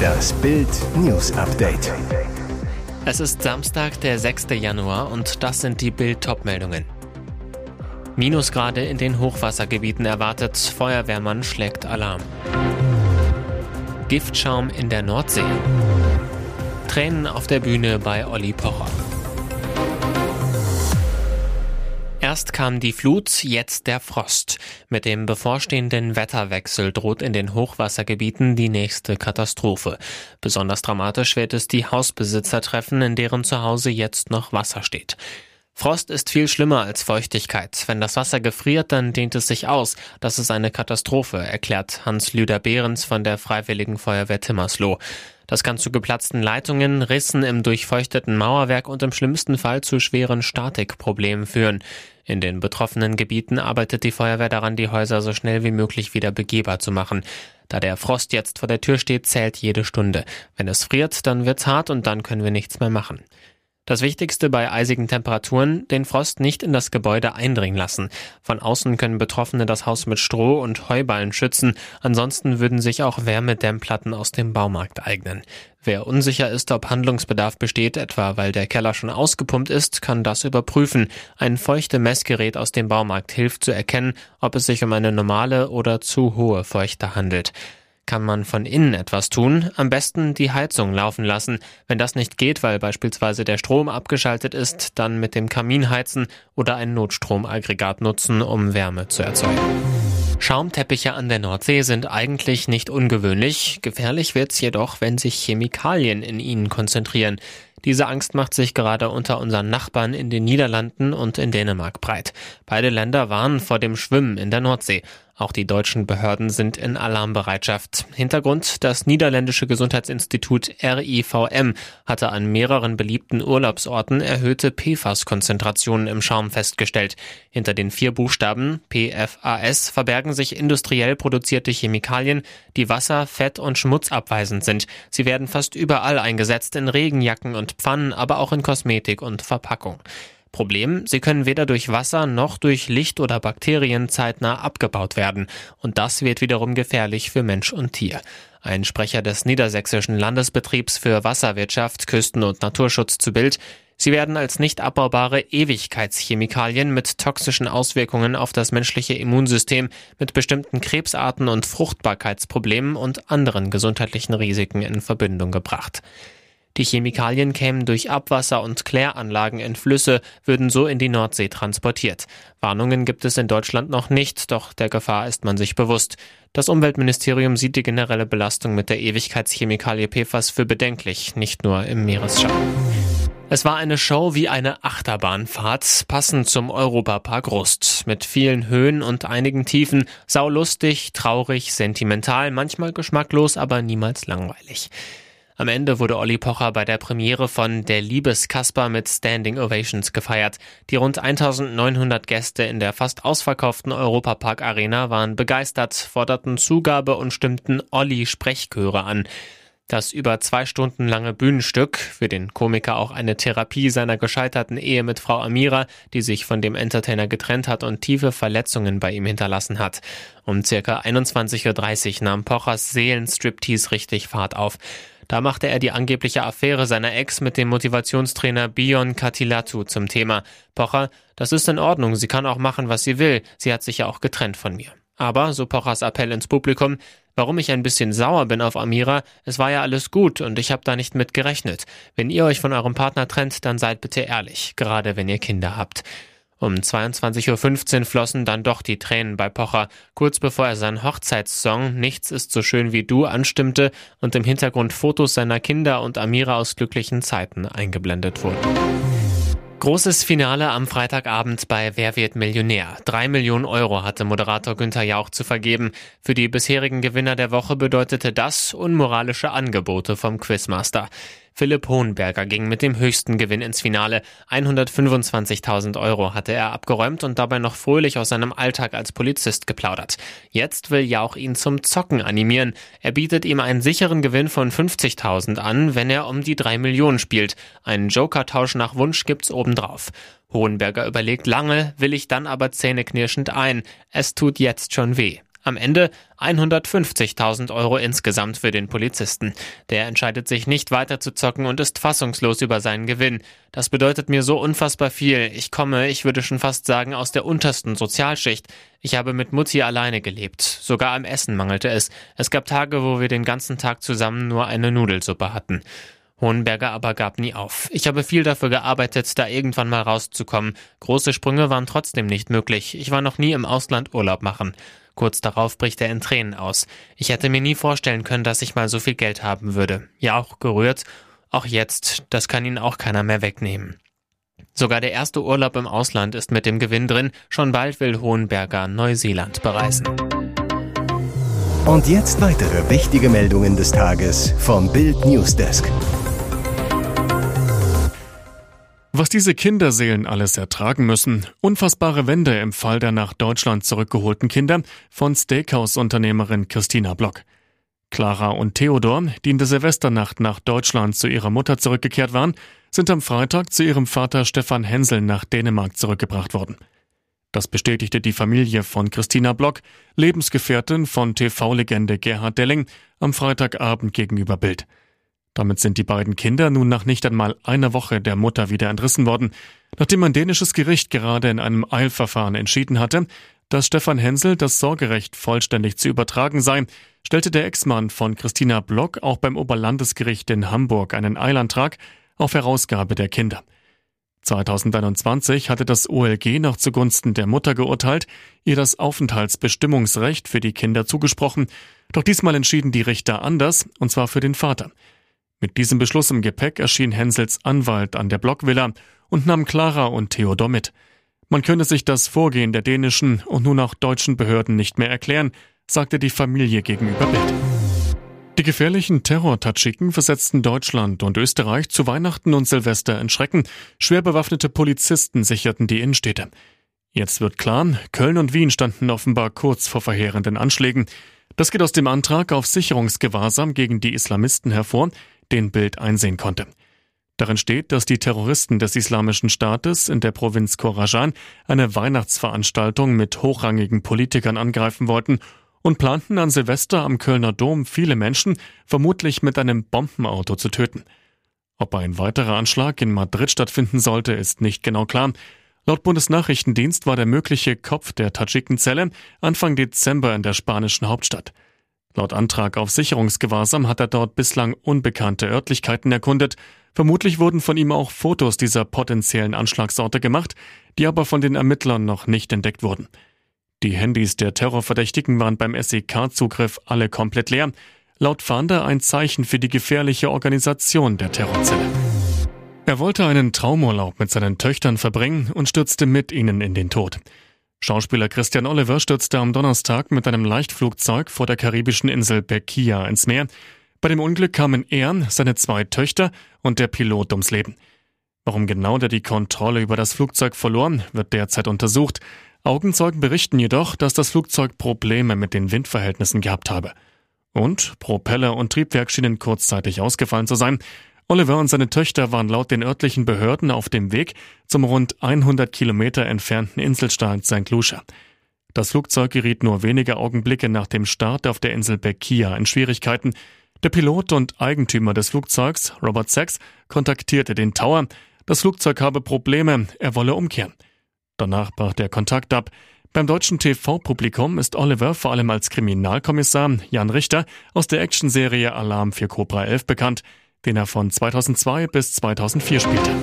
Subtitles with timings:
[0.00, 1.92] Das Bild News Update.
[3.04, 4.46] Es ist Samstag, der 6.
[4.50, 6.84] Januar und das sind die Bild meldungen
[8.16, 12.20] Minusgrade in den Hochwassergebieten erwartet, Feuerwehrmann schlägt Alarm.
[14.08, 15.44] Giftschaum in der Nordsee.
[16.88, 18.88] Tränen auf der Bühne bei Olli Pocher.
[22.30, 24.58] Erst kam die Flut, jetzt der Frost.
[24.88, 29.98] Mit dem bevorstehenden Wetterwechsel droht in den Hochwassergebieten die nächste Katastrophe.
[30.40, 35.16] Besonders dramatisch wird es die Hausbesitzer treffen, in deren Zuhause jetzt noch Wasser steht.
[35.74, 37.82] Frost ist viel schlimmer als Feuchtigkeit.
[37.86, 39.96] Wenn das Wasser gefriert, dann dehnt es sich aus.
[40.20, 44.98] Das ist eine Katastrophe, erklärt Hans Lüder Behrens von der Freiwilligen Feuerwehr Timmersloh.
[45.50, 50.42] Das kann zu geplatzten Leitungen, Rissen im durchfeuchteten Mauerwerk und im schlimmsten Fall zu schweren
[50.42, 51.82] Statikproblemen führen.
[52.30, 56.30] In den betroffenen Gebieten arbeitet die Feuerwehr daran, die Häuser so schnell wie möglich wieder
[56.30, 57.24] begehbar zu machen.
[57.66, 60.24] Da der Frost jetzt vor der Tür steht, zählt jede Stunde.
[60.56, 63.24] Wenn es friert, dann wird's hart und dann können wir nichts mehr machen.
[63.90, 68.08] Das Wichtigste bei eisigen Temperaturen, den Frost nicht in das Gebäude eindringen lassen.
[68.40, 73.26] Von außen können Betroffene das Haus mit Stroh und Heuballen schützen, ansonsten würden sich auch
[73.26, 75.42] Wärmedämmplatten aus dem Baumarkt eignen.
[75.82, 80.44] Wer unsicher ist, ob Handlungsbedarf besteht, etwa weil der Keller schon ausgepumpt ist, kann das
[80.44, 81.08] überprüfen.
[81.36, 85.68] Ein feuchte Messgerät aus dem Baumarkt hilft zu erkennen, ob es sich um eine normale
[85.68, 87.52] oder zu hohe Feuchte handelt.
[88.10, 89.70] Kann man von innen etwas tun?
[89.76, 91.60] Am besten die Heizung laufen lassen.
[91.86, 96.26] Wenn das nicht geht, weil beispielsweise der Strom abgeschaltet ist, dann mit dem Kamin heizen
[96.56, 99.60] oder ein Notstromaggregat nutzen, um Wärme zu erzeugen.
[100.40, 103.78] Schaumteppiche an der Nordsee sind eigentlich nicht ungewöhnlich.
[103.80, 107.36] Gefährlich wird's jedoch, wenn sich Chemikalien in ihnen konzentrieren.
[107.84, 112.32] Diese Angst macht sich gerade unter unseren Nachbarn in den Niederlanden und in Dänemark breit.
[112.66, 115.02] Beide Länder warnen vor dem Schwimmen in der Nordsee.
[115.40, 118.04] Auch die deutschen Behörden sind in Alarmbereitschaft.
[118.14, 121.72] Hintergrund, das niederländische Gesundheitsinstitut RIVM
[122.04, 127.16] hatte an mehreren beliebten Urlaubsorten erhöhte PFAS-Konzentrationen im Schaum festgestellt.
[127.48, 132.42] Hinter den vier Buchstaben PFAS verbergen sich industriell produzierte Chemikalien,
[132.76, 134.86] die Wasser, Fett und Schmutz abweisend sind.
[135.08, 140.00] Sie werden fast überall eingesetzt, in Regenjacken und Pfannen, aber auch in Kosmetik und Verpackung.
[140.52, 145.46] Problem, sie können weder durch Wasser noch durch Licht oder Bakterien zeitnah abgebaut werden.
[145.78, 148.20] Und das wird wiederum gefährlich für Mensch und Tier.
[148.62, 153.58] Ein Sprecher des Niedersächsischen Landesbetriebs für Wasserwirtschaft, Küsten- und Naturschutz zu Bild.
[153.96, 160.80] Sie werden als nicht abbaubare Ewigkeitschemikalien mit toxischen Auswirkungen auf das menschliche Immunsystem, mit bestimmten
[160.80, 166.02] Krebsarten und Fruchtbarkeitsproblemen und anderen gesundheitlichen Risiken in Verbindung gebracht.
[166.76, 172.26] Die Chemikalien kämen durch Abwasser und Kläranlagen in Flüsse, würden so in die Nordsee transportiert.
[172.60, 176.16] Warnungen gibt es in Deutschland noch nicht, doch der Gefahr ist man sich bewusst.
[176.52, 182.04] Das Umweltministerium sieht die generelle Belastung mit der Ewigkeitschemikalie PFAS für bedenklich, nicht nur im
[182.04, 182.50] Meeresschau.
[183.52, 189.24] Es war eine Show wie eine Achterbahnfahrt, passend zum Europapark Rust, mit vielen Höhen und
[189.24, 194.88] einigen Tiefen, saulustig, traurig, sentimental, manchmal geschmacklos, aber niemals langweilig.
[195.60, 200.56] Am Ende wurde Olli Pocher bei der Premiere von Der Liebeskasper mit Standing Ovations gefeiert.
[200.88, 207.34] Die rund 1900 Gäste in der fast ausverkauften Europapark Arena waren begeistert, forderten Zugabe und
[207.34, 209.28] stimmten Olli Sprechchöre an.
[209.86, 215.02] Das über zwei Stunden lange Bühnenstück, für den Komiker auch eine Therapie seiner gescheiterten Ehe
[215.02, 219.26] mit Frau Amira, die sich von dem Entertainer getrennt hat und tiefe Verletzungen bei ihm
[219.26, 220.00] hinterlassen hat.
[220.46, 224.78] Um circa 21.30 Uhr nahm Pochers Seelenstriptease richtig Fahrt auf.
[225.30, 230.42] Da machte er die angebliche Affäre seiner Ex mit dem Motivationstrainer Bion Katilatu zum Thema.
[230.74, 233.42] Pocher, das ist in Ordnung, sie kann auch machen, was sie will.
[233.56, 234.90] Sie hat sich ja auch getrennt von mir.
[235.14, 236.98] Aber, so Pochers Appell ins Publikum,
[237.36, 240.72] warum ich ein bisschen sauer bin auf Amira, es war ja alles gut und ich
[240.72, 241.84] habe da nicht mit gerechnet.
[242.16, 245.76] Wenn ihr euch von eurem Partner trennt, dann seid bitte ehrlich, gerade wenn ihr Kinder
[245.76, 246.02] habt.
[246.60, 251.94] Um 22.15 Uhr flossen dann doch die Tränen bei Pocher, kurz bevor er seinen Hochzeitssong
[251.94, 253.90] Nichts ist so schön wie du anstimmte
[254.20, 258.58] und im Hintergrund Fotos seiner Kinder und Amira aus glücklichen Zeiten eingeblendet wurden.
[259.80, 262.98] Großes Finale am Freitagabend bei Wer wird Millionär?
[263.06, 265.92] Drei Millionen Euro hatte Moderator Günther Jauch zu vergeben.
[266.20, 271.08] Für die bisherigen Gewinner der Woche bedeutete das unmoralische Angebote vom Quizmaster.
[271.60, 274.22] Philipp Hohenberger ging mit dem höchsten Gewinn ins Finale.
[274.48, 280.16] 125.000 Euro hatte er abgeräumt und dabei noch fröhlich aus seinem Alltag als Polizist geplaudert.
[280.50, 282.72] Jetzt will Jauch ihn zum Zocken animieren.
[283.02, 287.18] Er bietet ihm einen sicheren Gewinn von 50.000 an, wenn er um die drei Millionen
[287.18, 287.56] spielt.
[287.82, 290.12] Einen Joker-Tausch nach Wunsch gibt's obendrauf.
[290.54, 293.82] Hohenberger überlegt lange, will ich dann aber zähneknirschend ein.
[294.10, 295.40] Es tut jetzt schon weh.
[295.62, 299.52] Am Ende 150.000 Euro insgesamt für den Polizisten.
[299.90, 303.42] Der entscheidet sich nicht weiter zu zocken und ist fassungslos über seinen Gewinn.
[303.70, 305.50] Das bedeutet mir so unfassbar viel.
[305.54, 308.68] Ich komme, ich würde schon fast sagen, aus der untersten Sozialschicht.
[309.02, 310.62] Ich habe mit Mutti alleine gelebt.
[310.62, 312.08] Sogar am Essen mangelte es.
[312.36, 315.82] Es gab Tage, wo wir den ganzen Tag zusammen nur eine Nudelsuppe hatten.
[316.40, 317.88] Hohenberger aber gab nie auf.
[317.92, 320.74] Ich habe viel dafür gearbeitet, da irgendwann mal rauszukommen.
[321.00, 322.98] Große Sprünge waren trotzdem nicht möglich.
[322.98, 324.74] Ich war noch nie im Ausland Urlaub machen.
[325.14, 326.86] Kurz darauf bricht er in Tränen aus.
[327.16, 330.08] Ich hätte mir nie vorstellen können, dass ich mal so viel Geld haben würde.
[330.18, 331.04] Ja, auch gerührt.
[331.50, 333.98] Auch jetzt, das kann ihn auch keiner mehr wegnehmen.
[334.72, 337.32] Sogar der erste Urlaub im Ausland ist mit dem Gewinn drin.
[337.48, 340.06] Schon bald will Hohenberger Neuseeland bereisen.
[341.86, 345.90] Und jetzt weitere wichtige Meldungen des Tages vom Bild Newsdesk.
[349.12, 351.44] Was diese Kinderseelen alles ertragen müssen.
[351.60, 357.42] Unfassbare Wende im Fall der nach Deutschland zurückgeholten Kinder von Steakhouse-Unternehmerin Christina Block.
[358.10, 362.54] Clara und Theodor, die in der Silvesternacht nach Deutschland zu ihrer Mutter zurückgekehrt waren,
[362.92, 366.76] sind am Freitag zu ihrem Vater Stefan Hensel nach Dänemark zurückgebracht worden.
[367.50, 369.80] Das bestätigte die Familie von Christina Block,
[370.14, 372.86] Lebensgefährtin von TV-Legende Gerhard Delling,
[373.18, 374.86] am Freitagabend gegenüber Bild.
[375.60, 379.26] Damit sind die beiden Kinder nun nach nicht einmal einer Woche der Mutter wieder entrissen
[379.26, 379.50] worden,
[379.98, 383.26] nachdem ein dänisches Gericht gerade in einem Eilverfahren entschieden hatte,
[383.68, 386.86] dass Stefan Hensel das Sorgerecht vollständig zu übertragen sei,
[387.26, 391.98] stellte der Ex-Mann von Christina Block auch beim Oberlandesgericht in Hamburg einen Eilantrag
[392.38, 393.62] auf Herausgabe der Kinder.
[394.40, 398.26] 2021 hatte das OLG noch zugunsten der Mutter geurteilt,
[398.64, 401.66] ihr das Aufenthaltsbestimmungsrecht für die Kinder zugesprochen,
[402.14, 404.90] doch diesmal entschieden die Richter anders, und zwar für den Vater.
[405.62, 408.92] Mit diesem Beschluss im Gepäck erschien Hensels Anwalt an der Blockvilla
[409.28, 410.94] und nahm Clara und Theodor mit.
[411.50, 415.52] Man könne sich das Vorgehen der dänischen und nun auch deutschen Behörden nicht mehr erklären,
[415.86, 417.54] sagte die Familie gegenüber Bild.
[418.56, 423.64] Die gefährlichen Terror-Tatschiken versetzten Deutschland und Österreich zu Weihnachten und Silvester in Schrecken.
[423.98, 426.50] Schwer bewaffnete Polizisten sicherten die Innenstädte.
[427.12, 431.04] Jetzt wird klar, Köln und Wien standen offenbar kurz vor verheerenden Anschlägen.
[431.56, 435.10] Das geht aus dem Antrag auf Sicherungsgewahrsam gegen die Islamisten hervor,
[435.52, 436.66] den Bild einsehen konnte.
[437.36, 441.32] Darin steht, dass die Terroristen des Islamischen Staates in der Provinz Khorasan
[441.66, 445.38] eine Weihnachtsveranstaltung mit hochrangigen Politikern angreifen wollten
[445.80, 451.04] und planten an Silvester am Kölner Dom viele Menschen, vermutlich mit einem Bombenauto zu töten.
[451.78, 455.32] Ob ein weiterer Anschlag in Madrid stattfinden sollte, ist nicht genau klar.
[455.86, 459.10] Laut Bundesnachrichtendienst war der mögliche Kopf der Tadschikenzelle
[459.40, 461.54] Anfang Dezember in der spanischen Hauptstadt.
[462.14, 466.56] Laut Antrag auf Sicherungsgewahrsam hat er dort bislang unbekannte Örtlichkeiten erkundet.
[466.92, 470.54] Vermutlich wurden von ihm auch Fotos dieser potenziellen Anschlagsorte gemacht,
[470.98, 473.08] die aber von den Ermittlern noch nicht entdeckt wurden.
[473.82, 477.70] Die Handys der Terrorverdächtigen waren beim SEK-Zugriff alle komplett leer.
[478.18, 481.86] Laut Fahnder ein Zeichen für die gefährliche Organisation der Terrorzelle.
[482.86, 487.20] Er wollte einen Traumurlaub mit seinen Töchtern verbringen und stürzte mit ihnen in den Tod.
[487.82, 493.26] Schauspieler Christian Oliver stürzte am Donnerstag mit einem Leichtflugzeug vor der karibischen Insel Bequia ins
[493.26, 493.46] Meer.
[494.02, 496.30] Bei dem Unglück kamen er, seine zwei Töchter
[496.62, 497.76] und der Pilot ums Leben.
[498.44, 502.20] Warum genau der die Kontrolle über das Flugzeug verlor, wird derzeit untersucht.
[502.64, 506.92] Augenzeugen berichten jedoch, dass das Flugzeug Probleme mit den Windverhältnissen gehabt habe.
[507.52, 510.80] Und Propeller und Triebwerk schienen kurzzeitig ausgefallen zu sein.
[511.30, 514.34] Oliver und seine Töchter waren laut den örtlichen Behörden auf dem Weg
[514.66, 517.70] zum rund 100 Kilometer entfernten Inselstaat St.
[517.70, 518.02] Lucia.
[518.74, 523.34] Das Flugzeug geriet nur wenige Augenblicke nach dem Start auf der Insel Bekia in Schwierigkeiten.
[523.84, 526.58] Der Pilot und Eigentümer des Flugzeugs, Robert Sachs,
[526.88, 528.08] kontaktierte den Tower.
[528.44, 530.74] Das Flugzeug habe Probleme, er wolle umkehren.
[531.36, 532.70] Danach brach der Kontakt ab.
[533.12, 539.12] Beim deutschen TV-Publikum ist Oliver vor allem als Kriminalkommissar Jan Richter aus der Actionserie Alarm
[539.12, 540.22] für Cobra 11 bekannt
[540.66, 543.14] den er von 2002 bis 2004 spielte.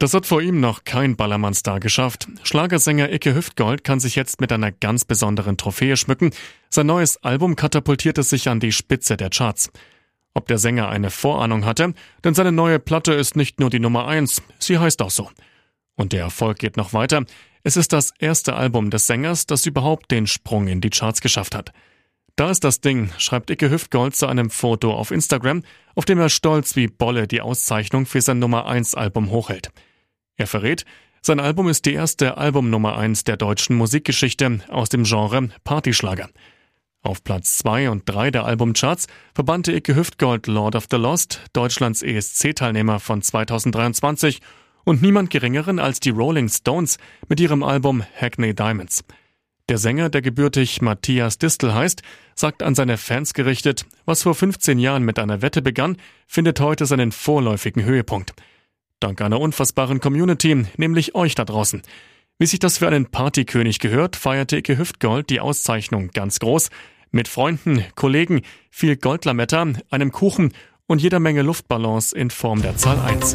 [0.00, 2.26] Das hat vor ihm noch kein Ballermann-Star geschafft.
[2.42, 6.30] Schlagersänger Icke Hüftgold kann sich jetzt mit einer ganz besonderen Trophäe schmücken.
[6.70, 9.70] Sein neues Album katapultierte sich an die Spitze der Charts.
[10.32, 11.92] Ob der Sänger eine Vorahnung hatte,
[12.24, 15.30] denn seine neue Platte ist nicht nur die Nummer eins, sie heißt auch so.
[15.96, 17.24] Und der Erfolg geht noch weiter.
[17.62, 21.54] Es ist das erste Album des Sängers, das überhaupt den Sprung in die Charts geschafft
[21.54, 21.72] hat.
[22.40, 25.62] Da ist das Ding, schreibt Icke Hüftgold zu einem Foto auf Instagram,
[25.94, 29.68] auf dem er stolz wie Bolle die Auszeichnung für sein Nummer 1 Album hochhält.
[30.38, 30.86] Er verrät,
[31.20, 36.30] sein Album ist die erste Album Nummer 1 der deutschen Musikgeschichte aus dem Genre Partyschlager.
[37.02, 42.02] Auf Platz 2 und 3 der Albumcharts verbannte Icke Hüftgold Lord of the Lost, Deutschlands
[42.02, 44.40] ESC-Teilnehmer von 2023
[44.84, 46.96] und niemand geringeren als die Rolling Stones
[47.28, 49.04] mit ihrem Album Hackney Diamonds.
[49.70, 52.02] Der Sänger, der gebürtig Matthias Distel heißt,
[52.34, 55.96] sagt an seine Fans gerichtet, was vor 15 Jahren mit einer Wette begann,
[56.26, 58.34] findet heute seinen vorläufigen Höhepunkt.
[58.98, 61.82] Dank einer unfassbaren Community, nämlich euch da draußen.
[62.36, 66.70] Wie sich das für einen Partykönig gehört, feierte Icke Hüftgold die Auszeichnung ganz groß.
[67.12, 70.52] Mit Freunden, Kollegen, viel Goldlametta, einem Kuchen
[70.88, 73.34] und jeder Menge Luftballons in Form der Zahl 1.